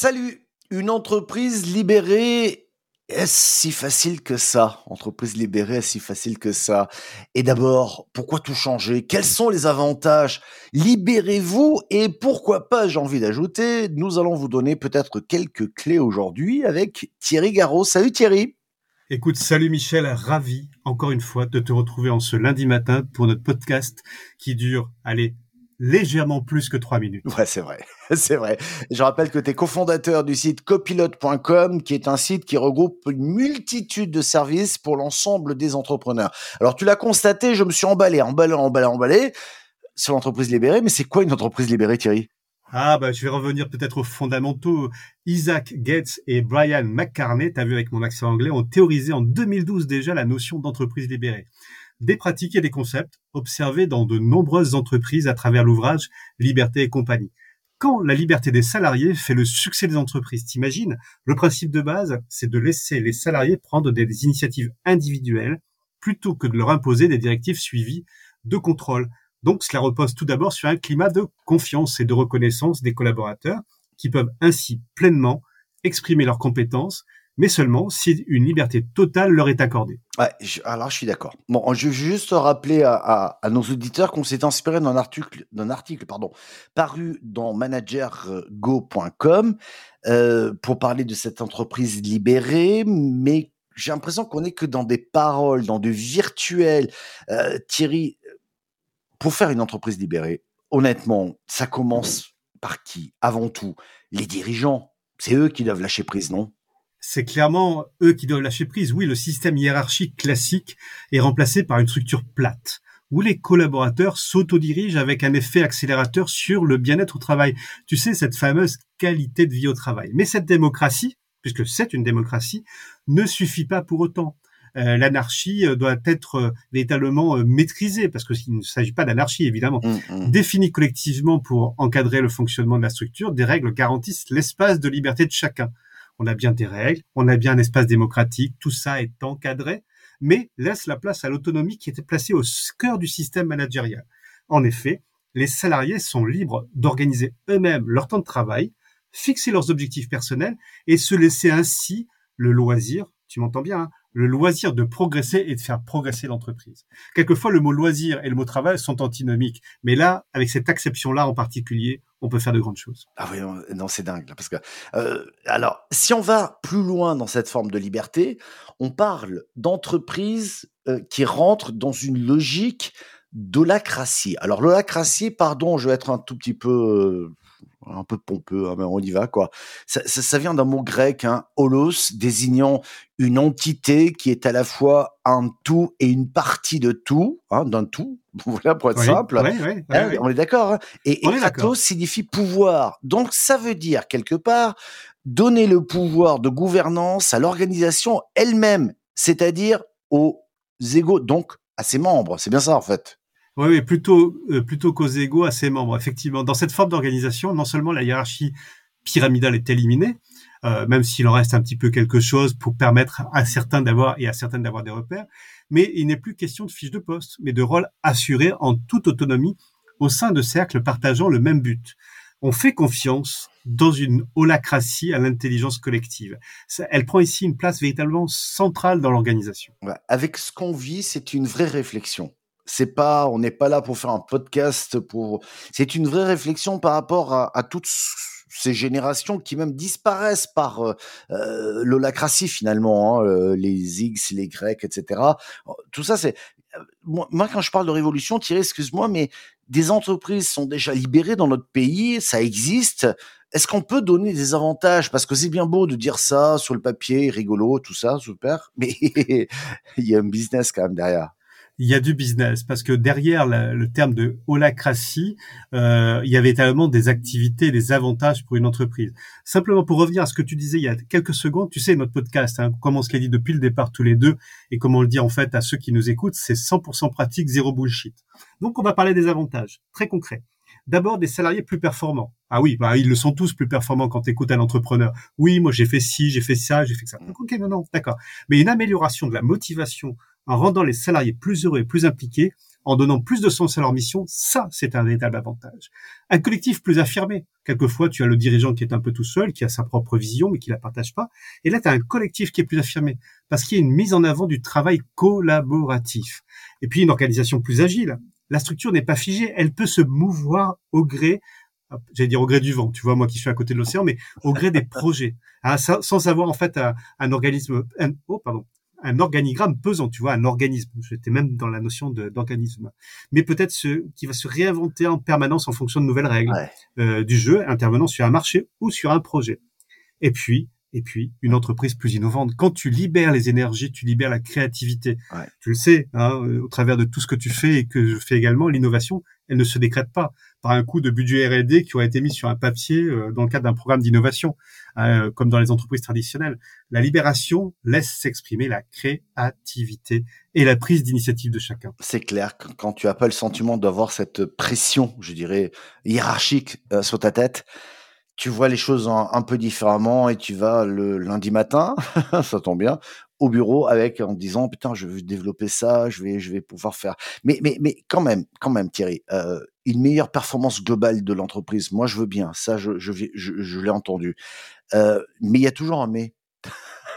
[0.00, 0.46] Salut.
[0.70, 2.68] Une entreprise libérée,
[3.08, 4.84] est-ce si facile que ça?
[4.86, 6.86] Entreprise libérée, est-ce si facile que ça?
[7.34, 9.04] Et d'abord, pourquoi tout changer?
[9.04, 10.40] Quels sont les avantages?
[10.72, 16.64] Libérez-vous et pourquoi pas, j'ai envie d'ajouter, nous allons vous donner peut-être quelques clés aujourd'hui
[16.64, 17.82] avec Thierry Garot.
[17.82, 18.54] Salut Thierry.
[19.10, 23.26] Écoute, salut Michel, ravi encore une fois de te retrouver en ce lundi matin pour
[23.26, 24.04] notre podcast
[24.38, 25.34] qui dure, allez,
[25.78, 27.24] légèrement plus que trois minutes.
[27.36, 27.78] Ouais, c'est vrai.
[28.14, 28.56] C'est vrai.
[28.90, 32.98] Je rappelle que tu es cofondateur du site copilote.com, qui est un site qui regroupe
[33.08, 36.30] une multitude de services pour l'ensemble des entrepreneurs.
[36.60, 39.32] Alors, tu l'as constaté, je me suis emballé, emballé, emballé, emballé
[39.94, 40.80] sur l'entreprise libérée.
[40.80, 42.28] Mais c'est quoi une entreprise libérée, Thierry?
[42.70, 44.90] Ah bah je vais revenir peut-être aux fondamentaux.
[45.24, 49.86] Isaac Gates et Brian McCarney, t'as vu avec mon accent anglais, ont théorisé en 2012
[49.86, 51.46] déjà la notion d'entreprise libérée
[52.00, 56.08] des pratiques et des concepts observés dans de nombreuses entreprises à travers l'ouvrage
[56.38, 57.32] Liberté et compagnie.
[57.78, 60.96] Quand la liberté des salariés fait le succès des entreprises, t'imagines?
[61.24, 65.60] Le principe de base, c'est de laisser les salariés prendre des initiatives individuelles
[66.00, 68.04] plutôt que de leur imposer des directives suivies
[68.44, 69.08] de contrôle.
[69.44, 73.60] Donc cela repose tout d'abord sur un climat de confiance et de reconnaissance des collaborateurs
[73.96, 75.42] qui peuvent ainsi pleinement
[75.84, 77.04] exprimer leurs compétences
[77.38, 80.00] mais seulement si une liberté totale leur est accordée.
[80.64, 81.34] Alors je suis d'accord.
[81.48, 86.04] Bon, je veux juste rappeler à, nos auditeurs qu'on s'est inspiré d'un article, d'un article
[86.04, 86.32] pardon,
[86.74, 89.56] paru dans managergo.com
[90.06, 94.98] euh, pour parler de cette entreprise libérée, mais j'ai l'impression qu'on n'est que dans des
[94.98, 96.90] paroles, dans du virtuel.
[97.30, 98.18] Euh, Thierry,
[99.20, 103.14] pour faire une entreprise libérée, honnêtement, ça commence par qui?
[103.20, 103.76] Avant tout,
[104.10, 104.92] les dirigeants.
[105.18, 106.52] C'est eux qui doivent lâcher prise, non?
[107.00, 108.92] C'est clairement eux qui doivent lâcher prise.
[108.92, 110.76] Oui, le système hiérarchique classique
[111.12, 116.64] est remplacé par une structure plate où les collaborateurs s'autodirigent avec un effet accélérateur sur
[116.64, 117.54] le bien-être au travail.
[117.86, 120.10] Tu sais, cette fameuse qualité de vie au travail.
[120.14, 122.64] Mais cette démocratie, puisque c'est une démocratie,
[123.06, 124.36] ne suffit pas pour autant.
[124.76, 129.80] Euh, l'anarchie euh, doit être euh, véritablement maîtrisée, parce qu'il ne s'agit pas d'anarchie, évidemment.
[129.82, 130.30] Mmh, mmh.
[130.30, 135.24] Définie collectivement pour encadrer le fonctionnement de la structure, des règles garantissent l'espace de liberté
[135.24, 135.70] de chacun
[136.18, 139.84] on a bien des règles, on a bien un espace démocratique, tout ça est encadré,
[140.20, 142.42] mais laisse la place à l'autonomie qui était placée au
[142.78, 144.04] cœur du système managérial.
[144.48, 145.02] En effet,
[145.34, 148.72] les salariés sont libres d'organiser eux-mêmes leur temps de travail,
[149.12, 150.56] fixer leurs objectifs personnels
[150.86, 155.54] et se laisser ainsi le loisir, tu m'entends bien, hein, le loisir de progresser et
[155.54, 156.86] de faire progresser l'entreprise.
[157.14, 161.26] Quelquefois, le mot loisir et le mot travail sont antinomiques, mais là, avec cette acception-là
[161.26, 163.06] en particulier, on peut faire de grandes choses.
[163.16, 163.38] Ah oui,
[163.74, 164.26] non, c'est dingue.
[164.36, 164.56] parce que,
[164.94, 168.38] euh, alors, si on va plus loin dans cette forme de liberté,
[168.80, 172.94] on parle d'entreprises euh, qui rentrent dans une logique
[173.32, 174.36] d'holacratie.
[174.40, 177.36] Alors, l'holacratie, pardon, je vais être un tout petit peu euh,
[177.94, 179.50] un peu pompeux, hein, mais on y va quoi.
[179.86, 182.82] Ça, ça, vient d'un mot grec, hein, holos, désignant
[183.18, 187.64] une entité qui est à la fois un tout et une partie de tout, hein,
[187.64, 188.18] d'un tout.
[188.46, 189.38] Voilà pour être simple.
[189.38, 190.74] Hein, on est d'accord.
[190.74, 190.78] Hein.
[191.04, 192.98] Et, et signifie pouvoir.
[193.02, 194.76] Donc ça veut dire quelque part
[195.24, 200.42] donner le pouvoir de gouvernance à l'organisation elle-même, c'est-à-dire aux
[200.94, 202.38] égaux, donc à ses membres.
[202.38, 203.18] C'est bien ça en fait.
[203.58, 205.96] Oui, plutôt euh, plutôt qu'aux égaux à ses membres.
[205.96, 208.52] Effectivement, dans cette forme d'organisation, non seulement la hiérarchie
[209.02, 210.16] pyramidale est éliminée,
[210.64, 214.14] euh, même s'il en reste un petit peu quelque chose pour permettre à certains d'avoir
[214.20, 215.26] et à certaines d'avoir des repères,
[215.70, 219.08] mais il n'est plus question de fiche de poste, mais de rôle assuré en toute
[219.08, 219.56] autonomie
[219.98, 221.96] au sein de cercles partageant le même but.
[222.42, 226.38] On fait confiance dans une holacratie à l'intelligence collective.
[226.90, 229.74] Elle prend ici une place véritablement centrale dans l'organisation.
[230.06, 232.32] Avec ce qu'on vit, c'est une vraie réflexion
[232.68, 235.40] c'est pas, on n'est pas là pour faire un podcast pour.
[235.72, 237.88] C'est une vraie réflexion par rapport à, toutes
[238.48, 240.94] ces générations qui même disparaissent par euh,
[241.30, 245.20] euh l'holacratie finalement, hein, euh, les X, les Grecs, etc.
[245.92, 246.36] Tout ça, c'est
[246.76, 249.30] euh, moi, quand je parle de révolution, Thierry, excuse-moi, mais
[249.68, 253.06] des entreprises sont déjà libérées dans notre pays, ça existe.
[253.52, 255.10] Est-ce qu'on peut donner des avantages?
[255.10, 258.72] Parce que c'est bien beau de dire ça sur le papier, rigolo, tout ça, super,
[258.76, 259.48] mais il
[260.04, 261.30] y a un business quand même derrière
[261.78, 265.36] il y a du business parce que derrière le terme de holacratie,
[265.74, 269.14] euh, il y avait également des activités, des avantages pour une entreprise.
[269.44, 271.94] Simplement pour revenir à ce que tu disais il y a quelques secondes, tu sais
[271.94, 274.36] notre podcast, hein, comme on se l'a dit depuis le départ tous les deux
[274.70, 277.48] et comme on le dit en fait à ceux qui nous écoutent, c'est 100% pratique,
[277.48, 278.16] zéro bullshit.
[278.60, 280.42] Donc on va parler des avantages très concrets.
[280.86, 282.34] D'abord des salariés plus performants.
[282.50, 285.12] Ah oui, bah, ils le sont tous plus performants quand tu écoutes un entrepreneur.
[285.36, 287.18] Oui, moi j'ai fait ci, j'ai fait ça, j'ai fait ça.
[287.38, 288.16] ok, non, non, d'accord.
[288.48, 290.16] Mais une amélioration de la motivation
[290.48, 292.52] en rendant les salariés plus heureux et plus impliqués
[292.84, 295.90] en donnant plus de sens à leur mission, ça, c'est un véritable avantage.
[296.30, 297.44] Un collectif plus affirmé.
[297.66, 300.16] Quelquefois, tu as le dirigeant qui est un peu tout seul, qui a sa propre
[300.16, 301.28] vision, mais qui la partage pas.
[301.64, 303.18] Et là, tu as un collectif qui est plus affirmé,
[303.50, 306.40] parce qu'il y a une mise en avant du travail collaboratif.
[306.80, 308.18] Et puis, une organisation plus agile.
[308.48, 311.40] La structure n'est pas figée, elle peut se mouvoir au gré
[312.14, 314.04] j'allais dire au gré du vent, tu vois, moi qui suis à côté de l'océan,
[314.04, 316.78] mais au gré des projets, hein, sans avoir en fait
[317.18, 317.84] un, organisme,
[318.26, 318.66] oh pardon,
[319.02, 320.90] un organigramme pesant, tu vois, un organisme.
[321.08, 322.90] J'étais même dans la notion d'organisme.
[323.32, 326.52] Mais peut-être ce qui va se réinventer en permanence en fonction de nouvelles règles
[326.98, 329.60] euh, du jeu, intervenant sur un marché ou sur un projet.
[330.20, 332.52] Et puis, et puis une entreprise plus innovante.
[332.56, 335.16] Quand tu libères les énergies, tu libères la créativité.
[335.60, 338.16] Tu le sais, hein, au travers de tout ce que tu fais et que je
[338.16, 341.96] fais également, l'innovation, elle ne se décrète pas par un coup de budget R&D qui
[341.96, 344.56] aurait été mis sur un papier euh, dans le cadre d'un programme d'innovation,
[344.98, 346.58] euh, comme dans les entreprises traditionnelles.
[346.90, 350.24] La libération laisse s'exprimer la créativité
[350.54, 351.92] et la prise d'initiative de chacun.
[352.00, 355.70] C'est clair, quand tu as pas le sentiment d'avoir cette pression, je dirais,
[356.04, 357.64] hiérarchique sur ta tête,
[358.38, 361.96] tu vois les choses un, peu différemment et tu vas le lundi matin,
[362.44, 363.00] ça tombe bien,
[363.40, 366.94] au bureau avec en disant putain je veux développer ça, je vais je vais pouvoir
[366.94, 367.16] faire.
[367.42, 371.90] Mais mais mais quand même quand même Thierry, euh, une meilleure performance globale de l'entreprise.
[371.90, 374.36] Moi je veux bien, ça je je, je, je l'ai entendu.
[374.94, 376.32] Euh, mais il y a toujours un mais.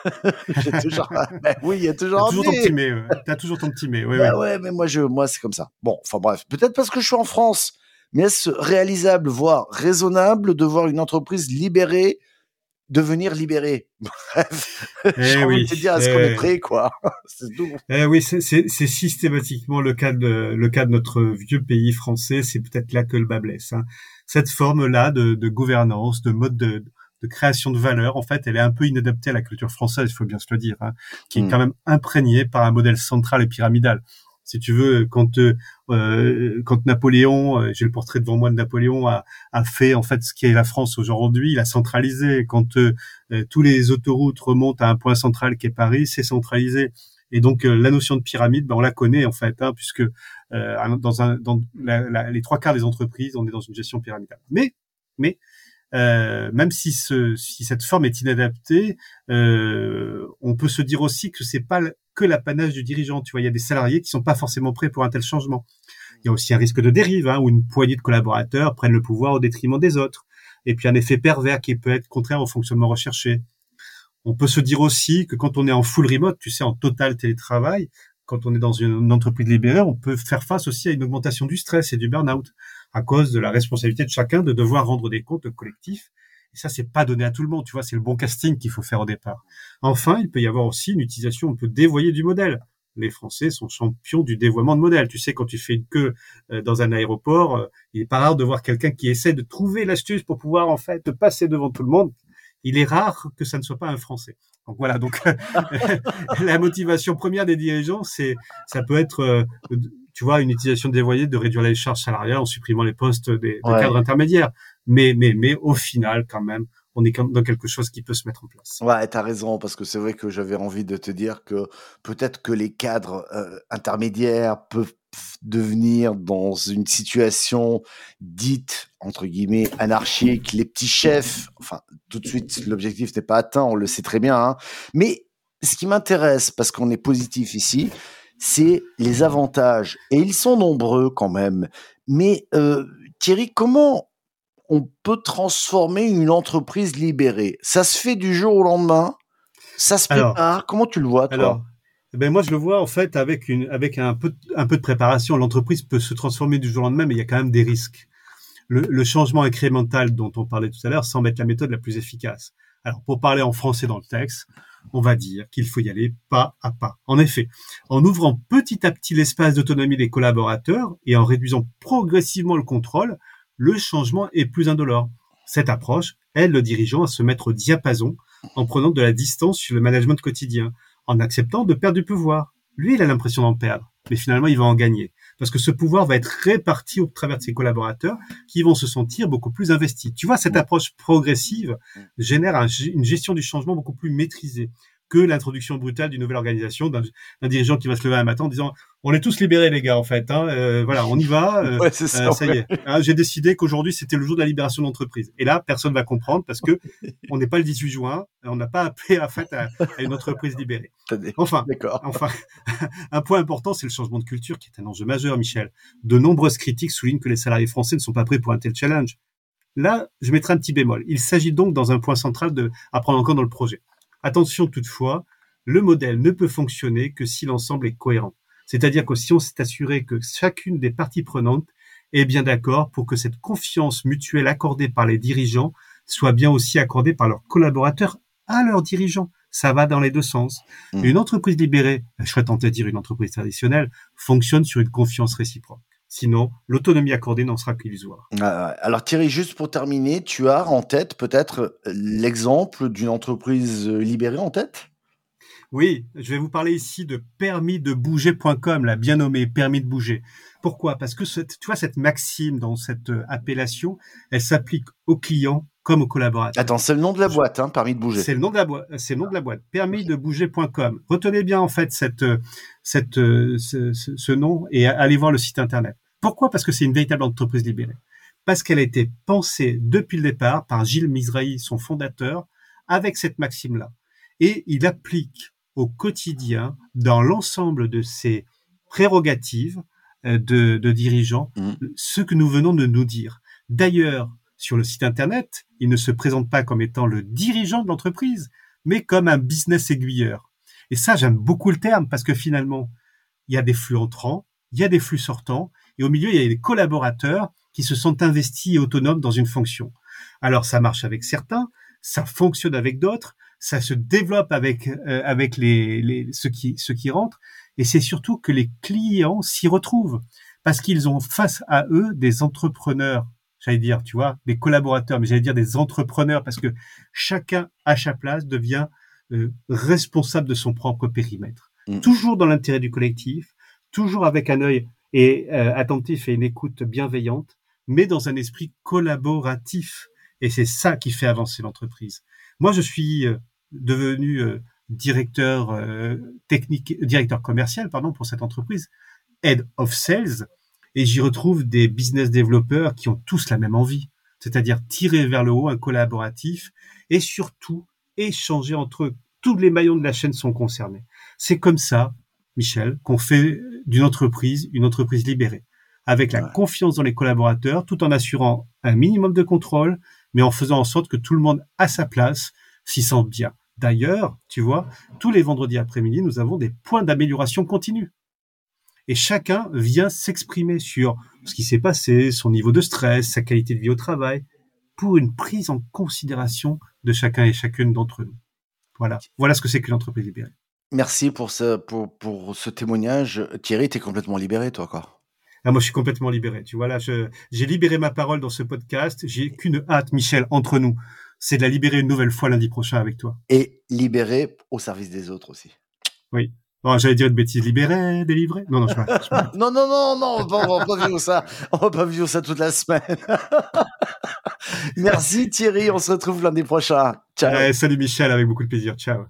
[0.82, 1.08] Toujours,
[1.44, 2.90] ben oui, il y a toujours, as toujours ton petit mais.
[3.24, 4.04] T'as toujours ton petit mais.
[4.04, 5.70] Ouais, bah ouais, mais moi je, moi c'est comme ça.
[5.84, 7.74] Bon, enfin bref, peut-être parce que je suis en France
[8.14, 12.20] mais est-ce réalisable, voire raisonnable de voir une entreprise libérée
[12.90, 13.88] devenir libérée?
[14.02, 16.92] Bref, eh de te dire, est-ce qu'on est eh prêt, quoi?
[17.90, 22.44] Eh oui, c'est systématiquement le cas de le cas de notre vieux pays français.
[22.44, 23.74] C'est peut-être là que le bas blesse.
[23.74, 23.84] Hein.
[24.28, 26.84] Cette forme-là de, de, gouvernance, de mode de,
[27.22, 30.10] de création de valeur, en fait, elle est un peu inadaptée à la culture française,
[30.10, 30.92] il faut bien se le dire, hein,
[31.30, 31.50] qui est hmm.
[31.50, 34.02] quand même imprégnée par un modèle central et pyramidal
[34.52, 35.54] si tu veux, quand euh,
[35.90, 40.04] euh quand Napoléon, euh, j'ai le portrait devant moi de Napoléon, a, a fait en
[40.04, 42.46] fait ce qui est la France aujourd'hui, il a centralisé.
[42.46, 42.94] Quand euh,
[43.50, 46.92] tous les autoroutes remontent à un point central qui est Paris, c'est centralisé.
[47.32, 50.04] Et donc la notion de pyramide, ben, on la connaît en fait, hein, puisque
[50.52, 54.40] dans, un, dans les trois quarts des entreprises, on est dans une gestion pyramidale.
[54.50, 54.76] Mais,
[55.18, 55.40] mais
[55.94, 58.98] euh, même si, ce, si cette forme est inadaptée,
[59.30, 61.82] euh, on peut se dire aussi que c'est pas
[62.16, 63.22] que l'apanage du dirigeant.
[63.22, 65.22] Tu vois, il y a des salariés qui sont pas forcément prêts pour un tel
[65.22, 65.66] changement.
[66.24, 68.92] Il y a aussi un risque de dérive, hein, où une poignée de collaborateurs prennent
[68.92, 70.26] le pouvoir au détriment des autres.
[70.66, 73.42] Et puis un effet pervers qui peut être contraire au fonctionnement recherché.
[74.24, 76.74] On peut se dire aussi que quand on est en full remote, tu sais, en
[76.74, 77.90] total télétravail,
[78.26, 81.48] quand on est dans une entreprise libérée, on peut faire face aussi à une augmentation
[81.48, 82.54] du stress et du burn-out
[82.94, 86.12] à cause de la responsabilité de chacun de devoir rendre des comptes collectifs.
[86.54, 87.66] Et ça, c'est pas donné à tout le monde.
[87.66, 89.46] Tu vois, c'est le bon casting qu'il faut faire au départ.
[89.82, 92.60] Enfin, il peut y avoir aussi une utilisation un peu dévoyée du modèle.
[92.98, 95.08] Les Français sont champions du dévoiement de modèle.
[95.08, 96.14] Tu sais, quand tu fais une queue
[96.52, 99.42] euh, dans un aéroport, euh, il est pas rare de voir quelqu'un qui essaie de
[99.42, 102.12] trouver l'astuce pour pouvoir en fait passer devant tout le monde.
[102.64, 104.36] Il est rare que ça ne soit pas un Français.
[104.68, 105.00] Donc voilà.
[105.00, 105.22] Donc
[106.42, 108.36] la motivation première des dirigeants, c'est
[108.68, 109.44] ça peut être euh,
[110.14, 113.60] tu vois, une utilisation dévoyée de réduire les charges salariales en supprimant les postes des,
[113.64, 114.50] cadres intermédiaires.
[114.88, 116.66] Mais, mais, mais au final, quand même,
[116.96, 118.80] on est dans quelque chose qui peut se mettre en place.
[118.82, 121.68] Ouais, t'as raison, parce que c'est vrai que j'avais envie de te dire que
[122.04, 124.94] peut-être que les cadres euh, intermédiaires peuvent
[125.42, 127.82] devenir dans une situation
[128.20, 131.50] dite entre guillemets anarchique, les petits chefs.
[131.58, 134.36] Enfin, tout de suite, l'objectif n'est pas atteint, on le sait très bien.
[134.36, 134.58] Hein.
[134.94, 135.26] Mais
[135.64, 137.90] ce qui m'intéresse, parce qu'on est positif ici,
[138.42, 140.00] c'est les avantages.
[140.10, 141.70] Et ils sont nombreux quand même.
[142.08, 142.86] Mais euh,
[143.20, 144.10] Thierry, comment
[144.68, 147.58] on peut transformer une entreprise libérée?
[147.62, 149.14] Ça se fait du jour au lendemain?
[149.78, 150.66] Ça se prépare?
[150.66, 151.38] Comment tu le vois, toi?
[151.38, 151.64] Alors,
[152.14, 154.82] ben moi, je le vois en fait avec, une, avec un, peu, un peu de
[154.82, 155.38] préparation.
[155.38, 157.64] L'entreprise peut se transformer du jour au lendemain, mais il y a quand même des
[157.64, 158.08] risques.
[158.68, 161.78] Le, le changement incrémental dont on parlait tout à l'heure semble être la méthode la
[161.78, 162.54] plus efficace.
[162.84, 164.48] Alors, pour parler en français dans le texte,
[164.94, 166.98] on va dire qu'il faut y aller pas à pas.
[167.06, 167.48] En effet,
[167.90, 173.18] en ouvrant petit à petit l'espace d'autonomie des collaborateurs et en réduisant progressivement le contrôle,
[173.58, 175.10] le changement est plus indolore.
[175.46, 178.16] Cette approche aide le dirigeant à se mettre au diapason
[178.56, 180.72] en prenant de la distance sur le management quotidien,
[181.08, 182.54] en acceptant de perdre du pouvoir.
[182.78, 185.12] Lui, il a l'impression d'en perdre, mais finalement, il va en gagner
[185.42, 188.16] parce que ce pouvoir va être réparti au travers de ses collaborateurs
[188.48, 190.14] qui vont se sentir beaucoup plus investis.
[190.14, 191.80] Tu vois, cette approche progressive
[192.20, 194.70] génère une gestion du changement beaucoup plus maîtrisée.
[195.12, 197.04] Que l'introduction brutale d'une nouvelle organisation, d'un
[197.44, 199.98] dirigeant qui va se lever un matin en disant on est tous libérés les gars
[199.98, 202.66] en fait, hein, euh, voilà on y va, euh, ouais, ça, euh, ça, y est,
[202.86, 205.34] hein, j'ai décidé qu'aujourd'hui c'était le jour de la libération d'entreprise.
[205.38, 206.80] Et là personne va comprendre parce que
[207.30, 210.14] on n'est pas le 18 juin, on n'a pas appelé en fait à, à une
[210.14, 210.92] entreprise libérée.
[211.36, 211.66] Enfin,
[212.04, 212.30] enfin,
[213.12, 215.74] un point important c'est le changement de culture qui est un enjeu majeur, Michel.
[216.06, 218.74] De nombreuses critiques soulignent que les salariés français ne sont pas prêts pour un tel
[218.74, 219.18] challenge.
[219.76, 221.04] Là, je mettrai un petit bémol.
[221.08, 223.82] Il s'agit donc dans un point central de, à prendre en compte dans le projet.
[224.24, 225.26] Attention toutefois,
[225.66, 228.36] le modèle ne peut fonctionner que si l'ensemble est cohérent.
[228.66, 231.68] C'est-à-dire que si on s'est assuré que chacune des parties prenantes
[232.14, 235.74] est bien d'accord pour que cette confiance mutuelle accordée par les dirigeants
[236.06, 239.32] soit bien aussi accordée par leurs collaborateurs à leurs dirigeants.
[239.50, 240.62] Ça va dans les deux sens.
[240.94, 241.06] Mmh.
[241.06, 245.36] Une entreprise libérée, je serais tenté de dire une entreprise traditionnelle, fonctionne sur une confiance
[245.36, 245.82] réciproque.
[246.14, 248.28] Sinon, l'autonomie accordée n'en sera qu'illusoire.
[248.42, 254.38] Ah alors Thierry, juste pour terminer, tu as en tête peut-être l'exemple d'une entreprise libérée
[254.38, 254.90] en tête?
[255.72, 260.22] Oui, je vais vous parler ici de permisdebouger.com, la bien nommée permis de bouger.
[260.62, 260.98] Pourquoi?
[260.98, 263.98] Parce que tu vois cette maxime dans cette euh, appellation,
[264.32, 266.62] elle s'applique aux clients comme aux collaborateurs.
[266.62, 268.22] Attends, c'est le nom de la boîte, hein, permis de bouger.
[268.22, 268.86] C'est le nom de la boîte.
[268.98, 269.62] C'est le nom de la boîte.
[269.72, 271.02] Permisdebouger.com.
[271.08, 272.40] Retenez bien en fait cette, euh,
[272.84, 275.96] cette, euh, ce, ce, nom et allez voir le site internet.
[276.22, 276.50] Pourquoi?
[276.50, 277.98] Parce que c'est une véritable entreprise libérée.
[278.46, 282.48] Parce qu'elle a été pensée depuis le départ par Gilles Mizrahi, son fondateur,
[282.88, 283.92] avec cette maxime-là.
[284.40, 288.46] Et il applique au quotidien, dans l'ensemble de ses
[288.86, 289.82] prérogatives
[290.26, 291.72] euh, de, de dirigeants, mmh.
[291.96, 293.42] ce que nous venons de nous dire.
[293.70, 297.88] D'ailleurs, sur le site Internet, il ne se présente pas comme étant le dirigeant de
[297.88, 298.50] l'entreprise,
[298.86, 300.52] mais comme un business aiguilleur.
[300.92, 302.92] Et ça, j'aime beaucoup le terme parce que finalement,
[303.48, 306.30] il y a des flux entrants, il y a des flux sortants, et au milieu,
[306.30, 309.94] il y a des collaborateurs qui se sont investis et autonomes dans une fonction.
[310.42, 311.70] Alors, ça marche avec certains,
[312.02, 316.96] ça fonctionne avec d'autres, ça se développe avec euh, avec les, les ceux qui ceux
[316.96, 317.40] qui rentrent,
[317.78, 320.22] et c'est surtout que les clients s'y retrouvent
[320.64, 323.28] parce qu'ils ont face à eux des entrepreneurs
[323.60, 326.74] j'allais dire, tu vois, des collaborateurs, mais j'allais dire des entrepreneurs, parce que
[327.14, 328.88] chacun à sa place devient
[329.32, 331.72] euh, responsable de son propre périmètre.
[331.88, 332.00] Mmh.
[332.00, 333.54] Toujours dans l'intérêt du collectif,
[333.92, 338.72] toujours avec un œil et euh, attentif et une écoute bienveillante, mais dans un esprit
[338.84, 340.08] collaboratif.
[340.42, 342.24] Et c'est ça qui fait avancer l'entreprise.
[342.60, 343.38] Moi, je suis euh,
[343.72, 345.82] devenu euh, directeur
[346.50, 348.90] technique, directeur commercial, pardon, pour cette entreprise,
[349.42, 350.48] head of sales,
[350.96, 355.46] et j'y retrouve des business développeurs qui ont tous la même envie, c'est-à-dire tirer vers
[355.46, 356.72] le haut un collaboratif
[357.10, 357.88] et surtout
[358.18, 359.16] échanger entre eux.
[359.40, 361.06] Tous les maillons de la chaîne sont concernés.
[361.38, 362.14] C'est comme ça
[362.58, 365.64] Michel, qu'on fait d'une entreprise une entreprise libérée,
[366.06, 370.00] avec la confiance dans les collaborateurs, tout en assurant un minimum de contrôle,
[370.34, 372.52] mais en faisant en sorte que tout le monde à sa place
[372.86, 373.54] s'y sente bien.
[373.78, 374.88] D'ailleurs, tu vois,
[375.20, 378.12] tous les vendredis après-midi, nous avons des points d'amélioration continue.
[379.08, 383.76] Et chacun vient s'exprimer sur ce qui s'est passé, son niveau de stress, sa qualité
[383.76, 384.46] de vie au travail,
[384.96, 388.36] pour une prise en considération de chacun et chacune d'entre nous.
[389.00, 389.20] Voilà.
[389.40, 390.52] Voilà ce que c'est qu'une entreprise libérée.
[390.92, 393.48] Merci pour ce, pour, pour ce témoignage.
[393.64, 395.22] Thierry, tu es complètement libéré, toi, quoi.
[395.64, 396.64] Ah, moi, je suis complètement libéré.
[396.64, 399.26] Tu vois, là, j'ai libéré ma parole dans ce podcast.
[399.28, 400.96] J'ai qu'une hâte, Michel, entre nous.
[401.40, 403.38] C'est de la libérer une nouvelle fois lundi prochain avec toi.
[403.50, 405.72] Et libérer au service des autres aussi.
[406.32, 406.52] Oui.
[406.84, 408.66] Bon, j'allais dire une bêtise, libérer, délivrer.
[408.70, 409.58] Non, non, je, je...
[409.58, 411.46] non, non, non, non, on va, pas vivre ça.
[411.72, 413.02] On va pas vivre ça toute la semaine.
[414.98, 417.14] Merci Thierry, on se retrouve lundi prochain.
[417.36, 417.74] Ciao.
[417.74, 418.96] salut Michel, avec beaucoup de plaisir.
[418.96, 419.26] Ciao.